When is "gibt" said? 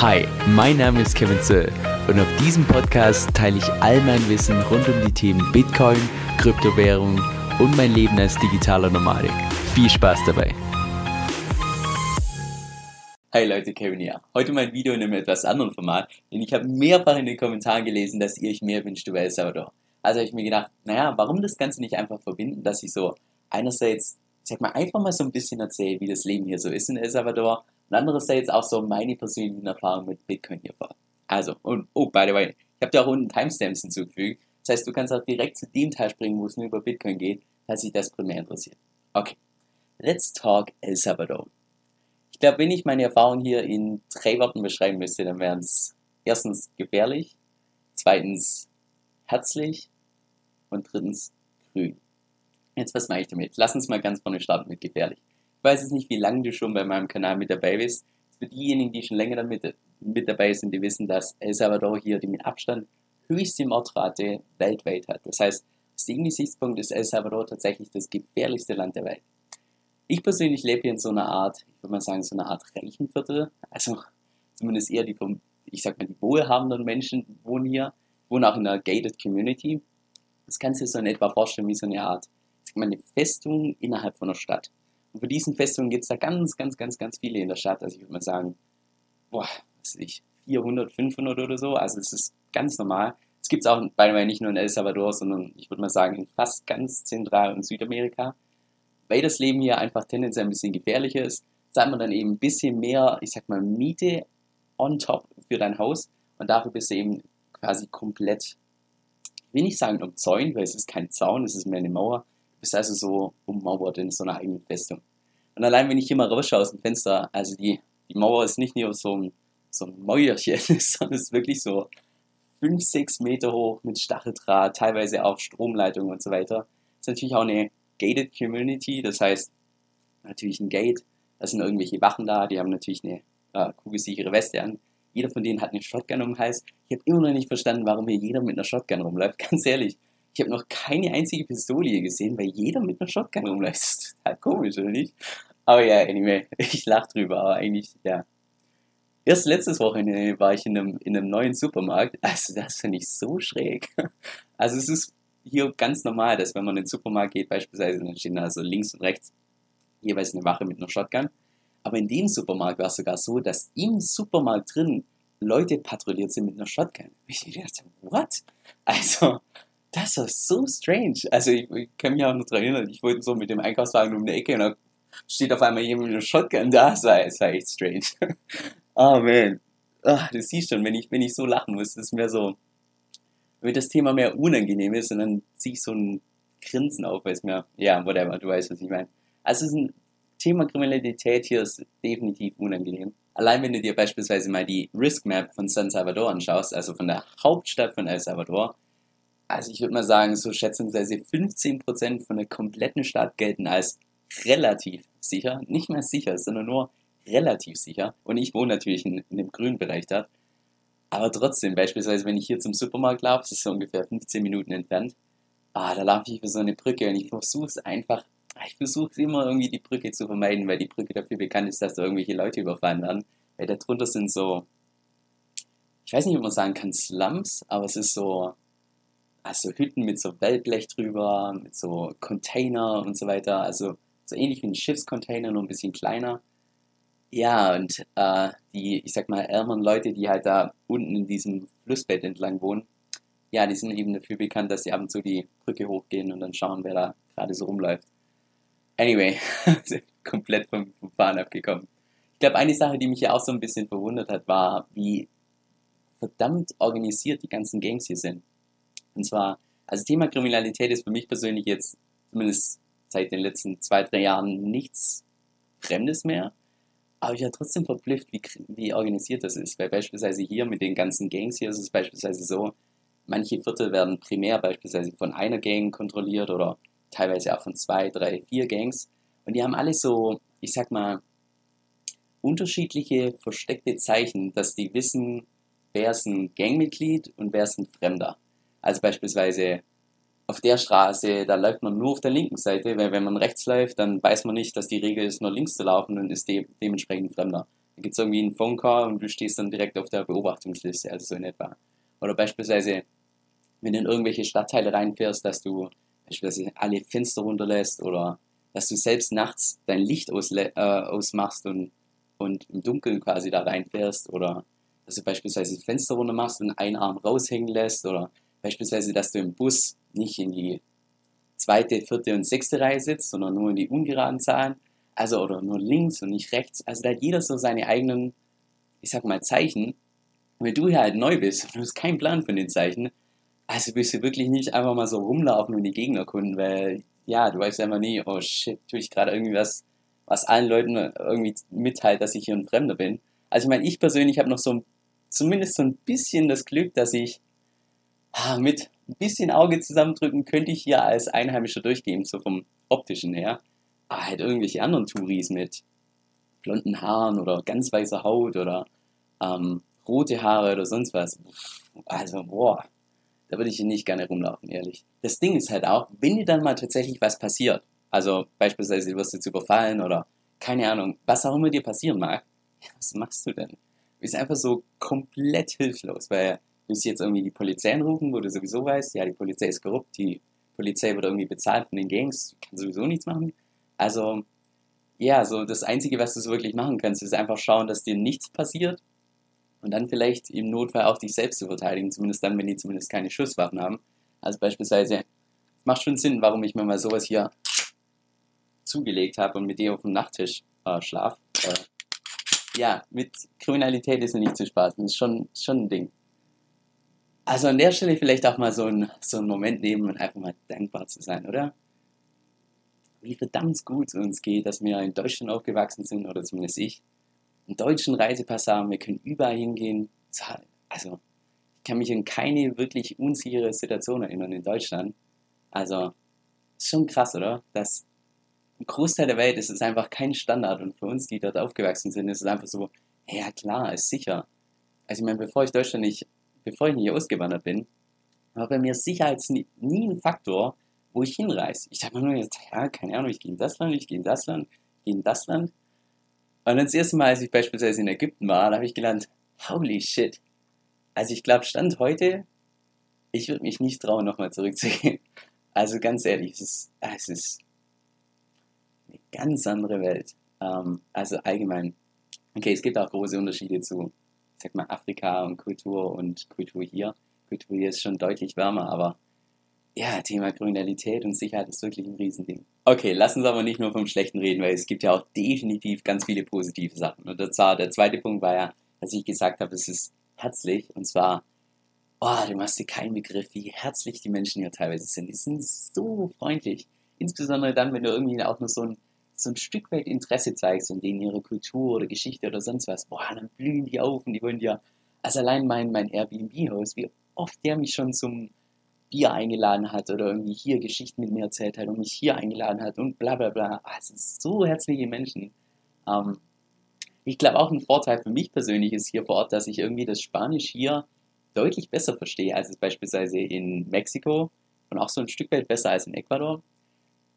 85.90-86.04, 93.48-93.64, 298.02-298.14, 462.82-462.98, 474.86-475.02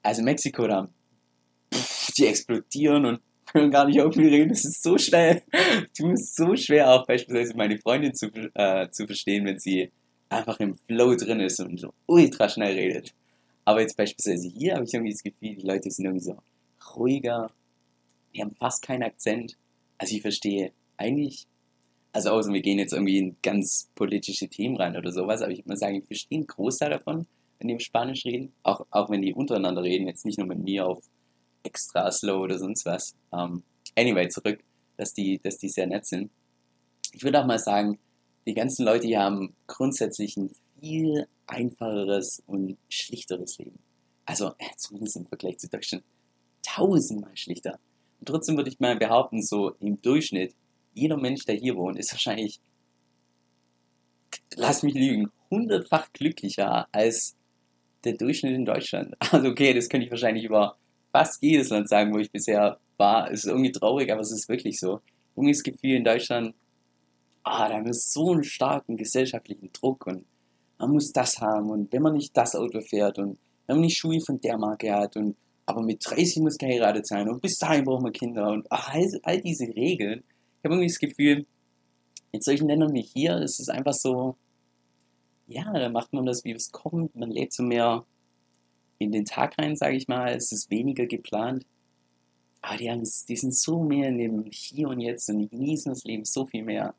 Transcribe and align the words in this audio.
Also 0.03 0.23
Mexiko, 0.23 0.67
da 0.67 0.89
die 2.21 2.27
explodieren 2.27 3.05
und 3.05 3.19
können 3.51 3.71
gar 3.71 3.85
nicht 3.85 4.01
auf 4.01 4.15
mich 4.15 4.31
reden. 4.31 4.49
Das 4.49 4.63
ist 4.63 4.81
so 4.81 4.97
schnell. 4.97 5.41
Du 5.97 6.09
bist 6.09 6.35
so 6.35 6.55
schwer 6.55 6.91
auch 6.91 7.05
beispielsweise 7.05 7.55
meine 7.55 7.77
Freundin 7.77 8.13
zu, 8.13 8.27
äh, 8.53 8.89
zu 8.89 9.05
verstehen, 9.05 9.45
wenn 9.45 9.59
sie 9.59 9.91
einfach 10.29 10.59
im 10.59 10.75
Flow 10.75 11.15
drin 11.15 11.41
ist 11.41 11.59
und 11.59 11.79
so 11.79 11.93
ultra 12.07 12.47
schnell 12.47 12.73
redet. 12.73 13.13
Aber 13.65 13.81
jetzt 13.81 13.97
beispielsweise 13.97 14.47
hier 14.47 14.75
habe 14.75 14.85
ich 14.85 14.93
irgendwie 14.93 15.11
das 15.11 15.23
Gefühl, 15.23 15.55
die 15.55 15.67
Leute 15.67 15.91
sind 15.91 16.05
irgendwie 16.05 16.23
so 16.23 16.37
ruhiger, 16.95 17.51
die 18.33 18.41
haben 18.41 18.55
fast 18.55 18.81
keinen 18.81 19.03
Akzent. 19.03 19.57
Also 19.97 20.15
ich 20.15 20.21
verstehe 20.21 20.71
eigentlich, 20.97 21.45
also 22.13 22.29
außer 22.31 22.53
wir 22.53 22.61
gehen 22.61 22.79
jetzt 22.79 22.93
irgendwie 22.93 23.17
in 23.17 23.35
ganz 23.43 23.89
politische 23.95 24.47
Themen 24.47 24.77
rein 24.77 24.95
oder 24.95 25.11
sowas, 25.11 25.41
aber 25.41 25.51
ich 25.51 25.65
mal 25.65 25.77
sagen, 25.77 25.97
ich 25.97 26.05
verstehe 26.05 26.39
einen 26.39 26.47
Großteil 26.47 26.89
davon, 26.89 27.27
wenn 27.59 27.67
die 27.67 27.73
im 27.73 27.79
Spanisch 27.79 28.25
reden, 28.25 28.53
auch, 28.63 28.85
auch 28.89 29.09
wenn 29.09 29.21
die 29.21 29.33
untereinander 29.33 29.83
reden, 29.83 30.07
jetzt 30.07 30.25
nicht 30.25 30.39
nur 30.39 30.47
mit 30.47 30.59
mir 30.59 30.87
auf 30.87 31.03
extra 31.63 32.11
slow 32.11 32.41
oder 32.41 32.57
sonst 32.57 32.85
was. 32.85 33.15
Um, 33.29 33.39
ähm, 33.39 33.63
anyway, 33.95 34.27
zurück, 34.27 34.63
dass 34.97 35.13
die, 35.13 35.39
dass 35.39 35.57
die 35.57 35.69
sehr 35.69 35.87
nett 35.87 36.05
sind. 36.05 36.31
Ich 37.13 37.23
würde 37.23 37.41
auch 37.41 37.45
mal 37.45 37.59
sagen, 37.59 37.99
die 38.45 38.53
ganzen 38.53 38.85
Leute 38.85 39.07
hier 39.07 39.21
haben 39.21 39.55
grundsätzlich 39.67 40.37
ein 40.37 40.51
viel 40.79 41.27
einfacheres 41.47 42.41
und 42.47 42.77
schlichteres 42.89 43.57
Leben. 43.57 43.79
Also 44.25 44.49
äh, 44.57 44.75
zumindest 44.77 45.17
im 45.17 45.25
Vergleich 45.25 45.59
zu 45.59 45.69
Deutschland 45.69 46.03
tausendmal 46.63 47.35
schlichter. 47.35 47.79
Und 48.19 48.27
trotzdem 48.27 48.57
würde 48.57 48.69
ich 48.69 48.79
mal 48.79 48.95
behaupten, 48.95 49.41
so 49.41 49.71
im 49.79 50.01
Durchschnitt, 50.01 50.55
jeder 50.93 51.17
Mensch, 51.17 51.45
der 51.45 51.55
hier 51.55 51.75
wohnt, 51.75 51.97
ist 51.97 52.11
wahrscheinlich, 52.11 52.59
lass 54.55 54.83
mich 54.83 54.93
lügen, 54.93 55.31
hundertfach 55.49 56.11
glücklicher 56.13 56.87
als 56.91 57.35
der 58.03 58.13
Durchschnitt 58.13 58.53
in 58.53 58.65
Deutschland. 58.65 59.15
Also 59.31 59.49
okay, 59.49 59.73
das 59.73 59.89
könnte 59.89 60.05
ich 60.05 60.11
wahrscheinlich 60.11 60.43
über 60.43 60.77
fast 61.11 61.41
jedes 61.41 61.69
Land 61.69 61.89
sagen, 61.89 62.13
wo 62.13 62.19
ich 62.19 62.31
bisher 62.31 62.79
war. 62.97 63.31
Es 63.31 63.43
ist 63.43 63.49
irgendwie 63.49 63.71
traurig, 63.71 64.11
aber 64.11 64.21
es 64.21 64.31
ist 64.31 64.49
wirklich 64.49 64.79
so. 64.79 65.01
Irgendwie 65.35 65.53
das 65.53 65.63
Gefühl 65.63 65.95
in 65.95 66.03
Deutschland, 66.03 66.53
ah, 67.43 67.67
da 67.67 67.75
haben 67.75 67.85
wir 67.85 67.93
so 67.93 68.31
einen 68.31 68.43
starken 68.43 68.97
gesellschaftlichen 68.97 69.71
Druck 69.73 70.07
und 70.07 70.25
man 70.77 70.91
muss 70.91 71.11
das 71.11 71.39
haben 71.39 71.69
und 71.69 71.91
wenn 71.93 72.01
man 72.01 72.13
nicht 72.13 72.35
das 72.35 72.55
Auto 72.55 72.81
fährt 72.81 73.19
und 73.19 73.37
wenn 73.67 73.77
man 73.77 73.81
nicht 73.81 73.97
Schuhe 73.97 74.19
von 74.19 74.41
der 74.41 74.57
Marke 74.57 74.91
hat 74.91 75.15
und 75.15 75.35
aber 75.65 75.83
mit 75.83 76.03
30 76.03 76.41
muss 76.41 76.57
geheiratet 76.57 77.07
sein 77.07 77.29
und 77.29 77.41
bis 77.41 77.57
dahin 77.57 77.85
braucht 77.85 78.01
man 78.01 78.11
Kinder 78.11 78.51
und 78.51 78.67
ach, 78.69 78.93
all, 78.93 79.07
all 79.23 79.39
diese 79.41 79.67
Regeln, 79.67 80.23
ich 80.57 80.65
habe 80.65 80.75
irgendwie 80.75 80.87
das 80.87 80.99
Gefühl, 80.99 81.45
in 82.31 82.41
solchen 82.41 82.67
Ländern 82.67 82.93
wie 82.93 83.01
hier 83.01 83.37
ist 83.37 83.59
es 83.59 83.69
einfach 83.69 83.93
so, 83.93 84.35
ja, 85.47 85.71
da 85.71 85.89
macht 85.89 86.13
man 86.13 86.25
das, 86.25 86.43
wie 86.43 86.51
es 86.51 86.71
kommt. 86.71 87.15
Man 87.15 87.31
lebt 87.31 87.53
so 87.53 87.63
mehr 87.63 88.05
in 89.01 89.11
den 89.11 89.25
Tag 89.25 89.57
rein, 89.57 89.75
sage 89.75 89.95
ich 89.95 90.07
mal. 90.07 90.33
Es 90.33 90.51
ist 90.51 90.69
weniger 90.69 91.05
geplant. 91.05 91.65
Aber 92.61 92.77
die, 92.77 92.89
haben, 92.91 93.03
die 93.27 93.35
sind 93.35 93.55
so 93.55 93.83
mehr 93.83 94.09
in 94.09 94.17
dem 94.17 94.45
Hier 94.51 94.87
und 94.89 94.99
Jetzt 94.99 95.29
und 95.29 95.49
genießen 95.49 95.91
das 95.91 96.03
Leben 96.03 96.25
so 96.25 96.45
viel 96.45 96.63
mehr. 96.63 96.93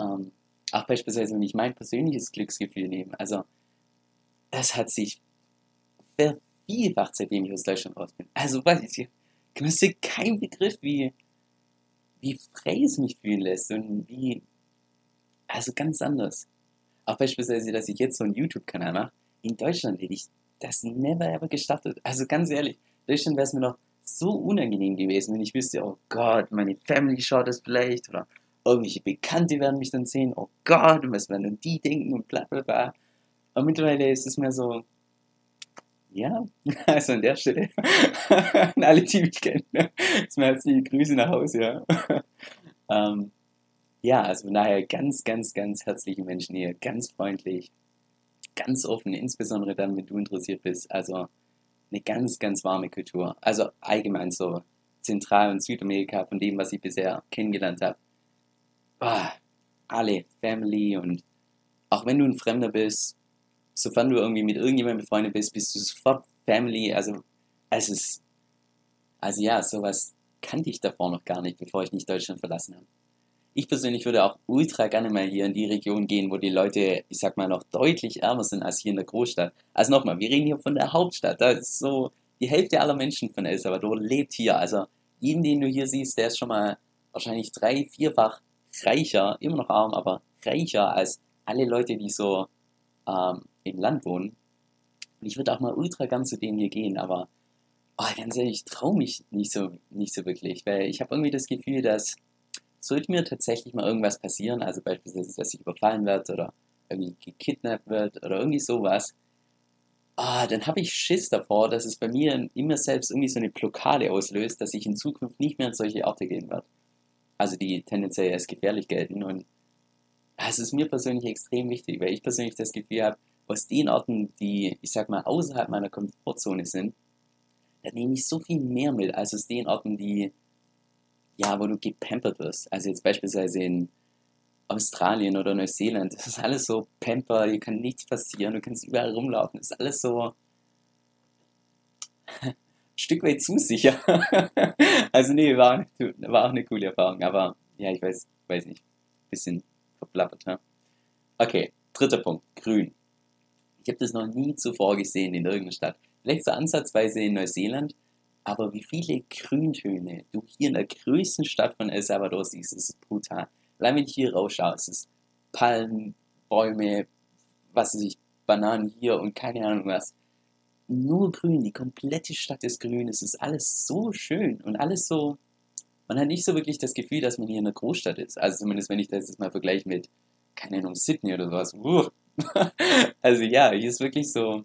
Ähm, 0.00 0.32
auch 0.72 0.86
beispielsweise, 0.86 1.34
wenn 1.34 1.42
ich 1.42 1.54
mein 1.54 1.74
persönliches 1.74 2.32
Glücksgefühl 2.32 2.88
nehme. 2.88 3.18
Also, 3.18 3.44
das 4.50 4.74
hat 4.74 4.90
sich 4.90 5.20
vervielfacht, 6.18 7.14
seitdem 7.14 7.44
ich 7.44 7.52
aus 7.52 7.62
Deutschland 7.62 7.96
raus 7.96 8.12
bin. 8.12 8.26
Also, 8.34 8.64
weiß 8.64 8.98
ich, 8.98 9.08
wüsste 9.58 9.94
kein 9.94 10.40
Begriff, 10.40 10.76
wie, 10.80 11.12
wie 12.20 12.38
frei 12.52 12.82
es 12.82 12.98
mich 12.98 13.16
fühlen 13.20 13.40
lässt 13.40 13.70
und 13.70 14.08
wie, 14.08 14.42
also 15.46 15.72
ganz 15.74 16.02
anders. 16.02 16.48
Auch 17.04 17.16
beispielsweise, 17.16 17.72
dass 17.72 17.88
ich 17.88 17.98
jetzt 17.98 18.18
so 18.18 18.24
einen 18.24 18.34
YouTube-Kanal 18.34 18.92
mache. 18.92 19.12
In 19.42 19.56
Deutschland 19.56 20.02
hätte 20.02 20.12
ich 20.12 20.26
das 20.60 20.82
never 20.82 21.26
ever 21.28 21.48
gestartet. 21.48 22.00
Also 22.02 22.26
ganz 22.26 22.50
ehrlich, 22.50 22.78
Deutschland 23.06 23.36
wäre 23.36 23.44
es 23.44 23.52
mir 23.52 23.60
noch 23.60 23.78
so 24.02 24.30
unangenehm 24.30 24.96
gewesen, 24.96 25.34
wenn 25.34 25.40
ich 25.40 25.54
wüsste, 25.54 25.84
oh 25.84 25.98
Gott, 26.08 26.50
meine 26.50 26.76
Family 26.76 27.20
schaut 27.20 27.48
das 27.48 27.60
vielleicht 27.60 28.08
oder 28.08 28.26
irgendwelche 28.64 29.02
Bekannte 29.02 29.60
werden 29.60 29.78
mich 29.78 29.90
dann 29.90 30.06
sehen, 30.06 30.32
oh 30.34 30.48
Gott, 30.64 31.02
was 31.04 31.28
werden 31.28 31.44
dann 31.44 31.60
die 31.60 31.80
denken 31.80 32.12
und 32.12 32.28
bla 32.28 32.44
bla 32.44 32.62
bla. 32.62 32.94
Aber 33.54 33.64
mittlerweile 33.64 34.10
ist 34.10 34.26
es 34.26 34.38
mir 34.38 34.52
so, 34.52 34.84
ja, 36.10 36.44
also 36.86 37.12
an 37.12 37.22
der 37.22 37.36
Stelle, 37.36 37.68
an 38.28 38.84
alle, 38.84 39.02
die 39.02 39.22
mich 39.22 39.40
kennen, 39.40 39.64
ist 40.26 40.38
mir 40.38 40.46
herzliche 40.46 40.82
Grüße 40.82 41.14
nach 41.14 41.28
Hause, 41.28 41.60
ja. 41.60 42.22
ähm, 42.90 43.30
ja, 44.02 44.22
also 44.22 44.46
von 44.46 44.54
daher 44.54 44.86
ganz, 44.86 45.24
ganz, 45.24 45.52
ganz 45.52 45.84
herzliche 45.84 46.22
Menschen 46.22 46.54
hier, 46.56 46.74
ganz 46.74 47.10
freundlich, 47.10 47.70
ganz 48.66 48.84
offen, 48.84 49.14
insbesondere 49.14 49.74
dann, 49.74 49.96
wenn 49.96 50.06
du 50.06 50.18
interessiert 50.18 50.62
bist. 50.62 50.90
Also 50.90 51.28
eine 51.90 52.00
ganz, 52.00 52.38
ganz 52.38 52.64
warme 52.64 52.90
Kultur. 52.90 53.36
Also 53.40 53.70
allgemein 53.80 54.30
so 54.30 54.62
Zentral- 55.00 55.50
und 55.50 55.62
Südamerika 55.62 56.26
von 56.26 56.38
dem, 56.38 56.58
was 56.58 56.72
ich 56.72 56.80
bisher 56.80 57.22
kennengelernt 57.30 57.80
habe. 57.80 57.96
Alle, 59.88 60.24
Family 60.40 60.96
und 60.96 61.22
auch 61.90 62.04
wenn 62.04 62.18
du 62.18 62.26
ein 62.26 62.36
Fremder 62.36 62.68
bist, 62.68 63.16
sofern 63.74 64.10
du 64.10 64.16
irgendwie 64.16 64.42
mit 64.42 64.56
irgendjemandem 64.56 64.98
befreundet 64.98 65.32
bist, 65.32 65.54
bist 65.54 65.74
du 65.74 65.78
sofort 65.78 66.26
Family. 66.46 66.92
Also 66.92 67.22
es 67.70 67.88
ist, 67.88 68.22
also 69.20 69.40
ja, 69.40 69.62
sowas 69.62 70.14
kannte 70.42 70.68
ich 70.68 70.80
davor 70.80 71.10
noch 71.10 71.24
gar 71.24 71.40
nicht, 71.40 71.58
bevor 71.58 71.82
ich 71.82 71.92
nicht 71.92 72.08
Deutschland 72.08 72.40
verlassen 72.40 72.74
habe. 72.74 72.86
Ich 73.54 73.68
persönlich 73.68 74.04
würde 74.04 74.24
auch 74.24 74.38
ultra 74.46 74.86
gerne 74.86 75.10
mal 75.10 75.26
hier 75.26 75.46
in 75.46 75.54
die 75.54 75.66
Region 75.66 76.06
gehen, 76.06 76.30
wo 76.30 76.36
die 76.36 76.50
Leute, 76.50 77.04
ich 77.08 77.18
sag 77.18 77.36
mal, 77.36 77.48
noch 77.48 77.64
deutlich 77.64 78.22
ärmer 78.22 78.44
sind 78.44 78.62
als 78.62 78.80
hier 78.80 78.90
in 78.90 78.96
der 78.96 79.04
Großstadt. 79.04 79.52
Also 79.74 79.90
nochmal, 79.90 80.18
wir 80.20 80.30
reden 80.30 80.46
hier 80.46 80.58
von 80.58 80.74
der 80.74 80.92
Hauptstadt. 80.92 81.40
Da 81.40 81.50
ist 81.50 81.78
so, 81.78 82.12
die 82.40 82.48
Hälfte 82.48 82.80
aller 82.80 82.94
Menschen 82.94 83.30
von 83.30 83.46
El 83.46 83.58
Salvador 83.58 83.98
lebt 83.98 84.32
hier. 84.34 84.58
Also 84.58 84.84
jeden, 85.18 85.42
den 85.42 85.60
du 85.60 85.66
hier 85.66 85.88
siehst, 85.88 86.16
der 86.16 86.28
ist 86.28 86.38
schon 86.38 86.48
mal 86.48 86.78
wahrscheinlich 87.12 87.50
drei, 87.50 87.86
vierfach 87.86 88.40
reicher, 88.82 89.36
immer 89.40 89.56
noch 89.56 89.70
arm, 89.70 89.92
aber 89.92 90.22
reicher 90.44 90.94
als 90.94 91.20
alle 91.44 91.64
Leute, 91.64 91.96
die 91.96 92.10
so 92.10 92.46
ähm, 93.08 93.42
im 93.64 93.78
Land 93.78 94.04
wohnen. 94.04 94.36
Und 95.20 95.26
ich 95.26 95.36
würde 95.36 95.52
auch 95.52 95.60
mal 95.60 95.74
ultra 95.74 96.06
gern 96.06 96.24
zu 96.24 96.38
denen 96.38 96.58
hier 96.58 96.68
gehen, 96.68 96.96
aber 96.96 97.28
oh, 97.96 98.04
ganz 98.16 98.36
ehrlich, 98.36 98.58
ich 98.58 98.64
traue 98.64 98.96
mich 98.96 99.24
nicht 99.30 99.52
so, 99.52 99.70
nicht 99.90 100.14
so 100.14 100.24
wirklich, 100.24 100.64
weil 100.64 100.82
ich 100.82 101.00
habe 101.00 101.14
irgendwie 101.14 101.30
das 101.30 101.46
Gefühl, 101.46 101.82
dass 101.82 102.16
sollte 102.80 103.10
mir 103.10 103.24
tatsächlich 103.24 103.74
mal 103.74 103.86
irgendwas 103.86 104.18
passieren, 104.18 104.62
also 104.62 104.80
beispielsweise, 104.82 105.34
dass 105.36 105.54
ich 105.54 105.60
überfallen 105.60 106.04
werde 106.06 106.32
oder 106.32 106.54
irgendwie 106.88 107.16
gekidnappt 107.24 107.88
wird 107.88 108.16
oder 108.24 108.38
irgendwie 108.38 108.60
sowas, 108.60 109.14
ah, 110.16 110.46
dann 110.46 110.66
habe 110.66 110.80
ich 110.80 110.92
Schiss 110.92 111.28
davor, 111.28 111.68
dass 111.68 111.84
es 111.84 111.96
bei 111.96 112.08
mir 112.08 112.48
immer 112.54 112.76
selbst 112.76 113.10
irgendwie 113.10 113.28
so 113.28 113.38
eine 113.38 113.50
Blockade 113.50 114.10
auslöst, 114.10 114.60
dass 114.60 114.74
ich 114.74 114.86
in 114.86 114.96
Zukunft 114.96 115.38
nicht 115.38 115.58
mehr 115.58 115.68
an 115.68 115.74
solche 115.74 116.04
Orte 116.04 116.26
gehen 116.26 116.50
werde. 116.50 116.66
Also 117.36 117.56
die 117.56 117.82
tendenziell 117.82 118.32
als 118.32 118.46
gefährlich 118.46 118.88
gelten 118.88 119.22
und 119.22 119.44
das 120.36 120.58
ist 120.58 120.72
mir 120.72 120.88
persönlich 120.88 121.24
extrem 121.24 121.68
wichtig, 121.68 122.00
weil 122.00 122.12
ich 122.12 122.22
persönlich 122.22 122.54
das 122.54 122.72
Gefühl 122.72 123.02
habe, 123.02 123.18
aus 123.48 123.66
den 123.66 123.88
Orten, 123.88 124.32
die, 124.40 124.78
ich 124.82 124.92
sag 124.92 125.08
mal, 125.08 125.22
außerhalb 125.22 125.68
meiner 125.68 125.88
Komfortzone 125.88 126.64
sind, 126.64 126.94
da 127.82 127.90
nehme 127.92 128.14
ich 128.14 128.26
so 128.26 128.38
viel 128.38 128.60
mehr 128.60 128.92
mit, 128.92 129.14
als 129.14 129.34
aus 129.34 129.46
den 129.46 129.66
Orten, 129.66 129.96
die 129.96 130.32
ja, 131.38 131.58
wo 131.58 131.66
du 131.66 131.78
gepampert 131.78 132.38
wirst. 132.40 132.70
Also 132.72 132.90
jetzt 132.90 133.02
beispielsweise 133.02 133.62
in 133.62 133.88
Australien 134.66 135.36
oder 135.36 135.54
Neuseeland, 135.54 136.12
das 136.12 136.26
ist 136.26 136.38
alles 136.40 136.66
so 136.66 136.88
pamper, 137.00 137.46
hier 137.46 137.60
kann 137.60 137.76
nichts 137.76 138.04
passieren, 138.04 138.52
du 138.52 138.60
kannst 138.60 138.86
überall 138.86 139.12
rumlaufen, 139.12 139.58
das 139.58 139.70
ist 139.70 139.80
alles 139.80 140.00
so 140.02 140.34
ein 142.42 142.54
Stück 142.96 143.22
weit 143.22 143.40
zu 143.40 143.56
sicher. 143.56 143.98
also 145.12 145.32
nee, 145.32 145.56
war, 145.56 145.86
war 146.18 146.44
auch 146.44 146.50
eine 146.50 146.64
coole 146.64 146.86
Erfahrung, 146.86 147.22
aber 147.22 147.56
ja, 147.78 147.90
ich 147.92 148.02
weiß, 148.02 148.26
weiß 148.48 148.66
nicht, 148.66 148.82
bisschen 149.30 149.62
verplappert. 149.98 150.44
Ja? 150.44 150.60
Okay, 151.38 151.72
dritter 151.94 152.18
Punkt, 152.18 152.44
grün. 152.56 152.94
Ich 153.82 153.88
habe 153.88 153.98
das 153.98 154.12
noch 154.12 154.26
nie 154.26 154.54
zuvor 154.56 154.96
gesehen 154.96 155.32
in 155.34 155.46
irgendeiner 155.46 155.72
Stadt. 155.72 155.96
Vielleicht 156.22 156.44
so 156.44 156.50
ansatzweise 156.50 157.20
in 157.20 157.34
Neuseeland, 157.34 157.94
aber 158.48 158.72
wie 158.72 158.82
viele 158.82 159.22
Grüntöne 159.28 160.24
du 160.32 160.42
hier 160.46 160.68
in 160.68 160.74
der 160.74 160.86
größten 160.86 161.44
Stadt 161.44 161.74
von 161.76 161.90
El 161.90 162.02
Salvador 162.02 162.44
siehst, 162.44 162.72
ist 162.72 162.98
brutal. 163.02 163.46
Allein 163.78 163.96
wenn 163.96 164.04
ich 164.04 164.14
hier 164.14 164.32
rausschaue, 164.32 164.74
es 164.74 164.88
ist 164.88 165.08
Palmen, 165.52 166.14
Bäume, 166.48 167.06
was 167.74 167.94
weiß 167.94 168.02
ich, 168.02 168.18
Bananen 168.46 168.94
hier 169.00 169.20
und 169.20 169.34
keine 169.34 169.66
Ahnung 169.66 169.86
was. 169.86 170.14
Nur 170.86 171.30
grün, 171.30 171.62
die 171.62 171.72
komplette 171.72 172.32
Stadt 172.32 172.64
ist 172.64 172.80
grün. 172.80 173.08
Es 173.08 173.20
ist 173.20 173.34
alles 173.34 173.86
so 173.86 174.12
schön 174.12 174.62
und 174.62 174.76
alles 174.76 175.06
so. 175.06 175.36
Man 176.08 176.18
hat 176.18 176.28
nicht 176.28 176.46
so 176.46 176.54
wirklich 176.54 176.78
das 176.78 176.94
Gefühl, 176.94 177.20
dass 177.20 177.36
man 177.36 177.48
hier 177.48 177.58
in 177.58 177.66
einer 177.66 177.74
Großstadt 177.74 178.18
ist. 178.18 178.40
Also 178.40 178.60
zumindest 178.60 178.88
wenn 178.88 178.98
ich 178.98 179.08
das 179.08 179.28
jetzt 179.28 179.38
mal 179.38 179.50
vergleiche 179.50 179.86
mit, 179.86 180.08
keine 180.54 180.78
Ahnung, 180.78 180.94
Sydney 180.94 181.34
oder 181.34 181.50
sowas. 181.50 182.10
also 183.20 183.42
ja, 183.42 183.72
hier 183.72 183.90
ist 183.90 184.00
wirklich 184.00 184.32
so. 184.32 184.64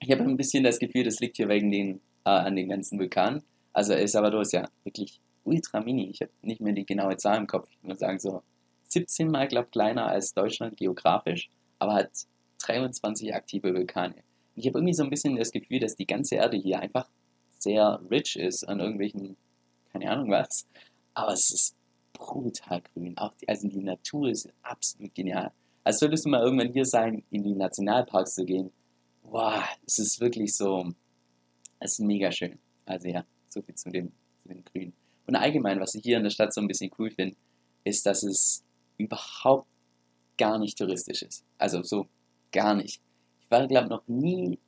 Ich 0.00 0.10
habe 0.10 0.22
ein 0.22 0.36
bisschen 0.36 0.62
das 0.62 0.78
Gefühl, 0.78 1.04
das 1.04 1.20
liegt 1.20 1.38
hier 1.38 1.48
wegen 1.48 1.70
den 1.70 2.00
äh, 2.28 2.46
an 2.46 2.56
den 2.56 2.68
ganzen 2.68 2.98
Vulkanen. 2.98 3.42
Also 3.72 3.94
El 3.94 4.08
Salvador 4.08 4.42
ist 4.42 4.52
ja 4.52 4.68
wirklich 4.84 5.20
ultra 5.44 5.80
mini. 5.80 6.10
Ich 6.10 6.20
habe 6.20 6.32
nicht 6.42 6.60
mehr 6.60 6.74
die 6.74 6.84
genaue 6.84 7.16
Zahl 7.16 7.38
im 7.38 7.46
Kopf. 7.46 7.68
Ich 7.70 7.82
muss 7.82 8.00
sagen, 8.00 8.18
so 8.18 8.42
17 8.88 9.30
mal, 9.30 9.48
glaube 9.48 9.68
kleiner 9.70 10.06
als 10.06 10.34
Deutschland 10.34 10.76
geografisch, 10.76 11.50
aber 11.78 11.94
hat 11.94 12.10
23 12.64 13.34
aktive 13.34 13.74
Vulkane. 13.74 14.16
Ich 14.56 14.66
habe 14.66 14.78
irgendwie 14.78 14.94
so 14.94 15.04
ein 15.04 15.10
bisschen 15.10 15.36
das 15.36 15.52
Gefühl, 15.52 15.80
dass 15.80 15.96
die 15.96 16.06
ganze 16.06 16.34
Erde 16.34 16.56
hier 16.56 16.80
einfach 16.80 17.08
sehr 17.58 18.00
rich 18.10 18.36
ist 18.36 18.64
an 18.64 18.80
irgendwelchen, 18.80 19.36
keine 19.92 20.10
Ahnung 20.10 20.30
was. 20.30 20.66
Aber 21.14 21.32
es 21.32 21.50
ist 21.50 21.76
brutal 22.12 22.82
grün. 22.92 23.16
Auch 23.16 23.32
die, 23.34 23.48
also 23.48 23.68
die 23.68 23.82
Natur 23.82 24.28
ist 24.28 24.48
absolut 24.62 25.14
genial. 25.14 25.52
Also 25.84 26.00
solltest 26.00 26.26
du 26.26 26.30
mal 26.30 26.42
irgendwann 26.42 26.72
hier 26.72 26.84
sein, 26.84 27.22
in 27.30 27.44
die 27.44 27.54
Nationalparks 27.54 28.34
zu 28.34 28.44
gehen. 28.44 28.70
Wow, 29.22 29.62
es 29.86 29.98
ist 29.98 30.20
wirklich 30.20 30.56
so, 30.56 30.92
es 31.80 31.92
ist 31.92 32.00
mega 32.00 32.30
schön. 32.32 32.58
Also 32.86 33.08
ja, 33.08 33.24
so 33.48 33.62
viel 33.62 33.74
zu 33.74 33.90
dem, 33.90 34.12
zu 34.42 34.48
dem 34.48 34.64
Grün. 34.64 34.92
Und 35.26 35.36
allgemein, 35.36 35.80
was 35.80 35.94
ich 35.94 36.02
hier 36.02 36.16
in 36.16 36.22
der 36.22 36.30
Stadt 36.30 36.54
so 36.54 36.60
ein 36.60 36.68
bisschen 36.68 36.90
cool 36.98 37.10
finde, 37.10 37.36
ist, 37.84 38.06
dass 38.06 38.22
es 38.22 38.64
überhaupt 38.96 39.66
gar 40.38 40.58
nicht 40.58 40.78
touristisch 40.78 41.22
ist. 41.22 41.44
Also 41.58 41.82
so 41.82 42.06
gar 42.52 42.74
nicht. 42.74 43.00
Ich 43.40 43.50
war, 43.50 43.66
glaube 43.66 43.84
ich, 43.84 43.90
noch 43.90 44.08
nie 44.08 44.58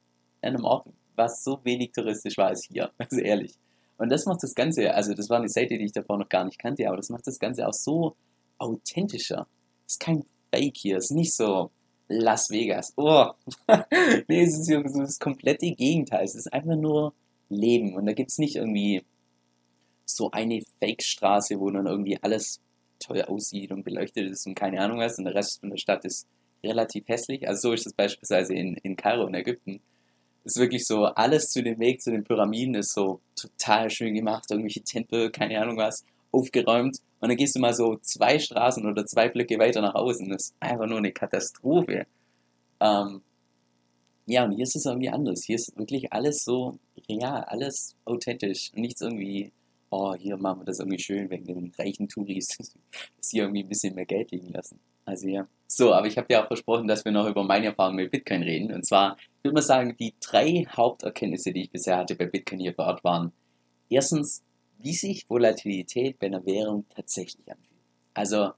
an 0.43 0.55
einem 0.55 0.65
Ort, 0.65 0.87
was 1.17 1.43
so 1.45 1.61
wenig 1.65 1.93
touristisch 1.93 2.37
war 2.37 2.49
als 2.49 2.65
hier. 2.65 2.91
Also 2.99 3.21
ehrlich. 3.21 3.55
Und 3.99 4.09
das 4.11 4.25
macht 4.25 4.43
das 4.43 4.55
Ganze, 4.55 4.95
also 4.95 5.13
das 5.13 5.29
war 5.29 5.39
eine 5.39 5.49
Seite, 5.49 5.77
die 5.77 5.85
ich 5.85 5.93
davor 5.93 6.17
noch 6.17 6.29
gar 6.29 6.45
nicht 6.45 6.59
kannte, 6.59 6.87
aber 6.87 6.97
das 6.97 7.11
macht 7.11 7.27
das 7.27 7.39
Ganze 7.39 7.69
auch 7.69 7.75
so 7.75 8.17
authentischer. 8.57 9.47
Es 9.87 9.95
ist 9.95 10.01
kein 10.01 10.25
Fake 10.51 10.77
hier, 10.77 10.97
es 10.97 11.07
ist 11.07 11.11
nicht 11.11 11.35
so, 11.35 11.71
Las 12.11 12.51
Vegas. 12.51 12.93
Oh, 12.97 13.31
nee, 14.29 14.43
es 14.43 14.59
ist 14.59 14.67
so 14.67 14.83
das 14.83 15.19
komplette 15.19 15.71
Gegenteil. 15.71 16.25
Es 16.25 16.35
ist 16.35 16.53
einfach 16.53 16.77
nur 16.77 17.15
Leben. 17.49 17.95
Und 17.95 18.07
da 18.07 18.13
gibt 18.13 18.31
es 18.31 18.39
nicht 18.39 18.57
irgendwie 18.57 19.03
so 20.05 20.31
eine 20.33 20.61
Fake-Straße, 20.81 21.61
wo 21.61 21.71
dann 21.71 21.87
irgendwie 21.87 22.19
alles 22.21 22.61
toll 22.99 23.23
aussieht 23.23 23.71
und 23.71 23.85
beleuchtet 23.85 24.29
ist 24.29 24.47
und 24.47 24.57
keine 24.57 24.81
Ahnung 24.81 24.99
was. 24.99 25.19
Und 25.19 25.25
der 25.25 25.35
Rest 25.35 25.61
von 25.61 25.71
der 25.71 25.77
Stadt 25.77 26.05
ist 26.05 26.27
relativ 26.65 27.07
hässlich. 27.07 27.47
Also 27.47 27.69
so 27.69 27.73
ist 27.75 27.87
es 27.87 27.95
beispielsweise 27.95 28.55
in, 28.55 28.75
in 28.83 28.97
Kairo 28.97 29.27
in 29.27 29.35
Ägypten. 29.35 29.81
Es 30.45 30.57
ist 30.57 30.61
wirklich 30.61 30.87
so, 30.87 31.05
alles 31.05 31.51
zu 31.51 31.63
dem 31.63 31.79
Weg 31.79 32.03
zu 32.03 32.11
den 32.11 32.25
Pyramiden 32.25 32.75
ist 32.75 32.93
so 32.93 33.21
total 33.37 33.89
schön 33.89 34.15
gemacht. 34.15 34.51
Irgendwelche 34.51 34.83
Tempel, 34.83 35.31
keine 35.31 35.61
Ahnung 35.61 35.77
was 35.77 36.05
aufgeräumt 36.33 36.99
und 37.21 37.29
dann 37.29 37.37
gehst 37.37 37.55
du 37.57 37.61
mal 37.61 37.75
so 37.75 37.97
zwei 38.03 38.39
Straßen 38.39 38.87
oder 38.87 39.07
zwei 39.07 39.29
Blöcke 39.29 39.59
weiter 39.59 39.81
nach 39.81 39.95
außen. 39.95 40.29
Das 40.29 40.47
ist 40.47 40.55
einfach 40.61 40.87
nur 40.87 40.99
eine 40.99 41.13
Katastrophe. 41.13 42.07
Ähm, 42.81 43.23
ja, 44.27 44.45
und 44.45 44.53
hier 44.53 44.65
ist 44.65 44.77
es 44.77 44.87
irgendwie 44.87 45.11
anders. 45.11 45.45
Hier 45.45 45.57
ist 45.57 45.77
wirklich 45.77 46.13
alles 46.13 46.45
so 46.45 46.79
real, 47.09 47.45
alles 47.45 47.97
authentisch. 48.05 48.71
Nichts 48.75 49.01
irgendwie 49.01 49.53
oh, 49.91 50.15
hier 50.15 50.37
machen 50.37 50.61
wir 50.61 50.65
das 50.65 50.79
irgendwie 50.79 50.99
schön 50.99 51.29
wegen 51.31 51.45
den 51.45 51.73
reichen 51.79 52.09
Touris, 52.09 52.49
dass 52.59 52.75
sie 53.21 53.39
irgendwie 53.39 53.63
ein 53.63 53.69
bisschen 53.69 53.95
mehr 53.95 54.07
Geld 54.07 54.31
liegen 54.31 54.49
lassen. 54.53 54.81
Also 55.05 55.29
ja. 55.29 55.47
So, 55.67 55.93
aber 55.93 56.07
ich 56.07 56.17
habe 56.17 56.29
dir 56.29 56.43
auch 56.43 56.47
versprochen, 56.47 56.89
dass 56.89 57.05
wir 57.05 57.13
noch 57.13 57.29
über 57.29 57.45
meine 57.45 57.67
Erfahrungen 57.67 57.97
mit 57.97 58.11
Bitcoin 58.11 58.43
reden. 58.43 58.73
Und 58.73 58.87
zwar, 58.87 59.17
ich 59.19 59.45
würde 59.45 59.55
mal 59.55 59.63
sagen, 59.63 59.97
die 59.99 60.15
drei 60.21 60.67
Haupterkenntnisse, 60.69 61.53
die 61.53 61.63
ich 61.63 61.71
bisher 61.71 61.97
hatte 61.97 62.15
bei 62.15 62.27
Bitcoin 62.27 62.61
hier 62.61 62.75
vor 62.75 62.87
Ort 62.87 63.05
waren, 63.05 63.33
erstens, 63.89 64.43
wie 64.83 64.93
sich 64.95 65.29
Volatilität 65.29 66.19
bei 66.19 66.27
einer 66.27 66.45
Währung 66.47 66.87
tatsächlich 66.95 67.51
anfühlt. 67.51 67.81
Also, 68.15 68.51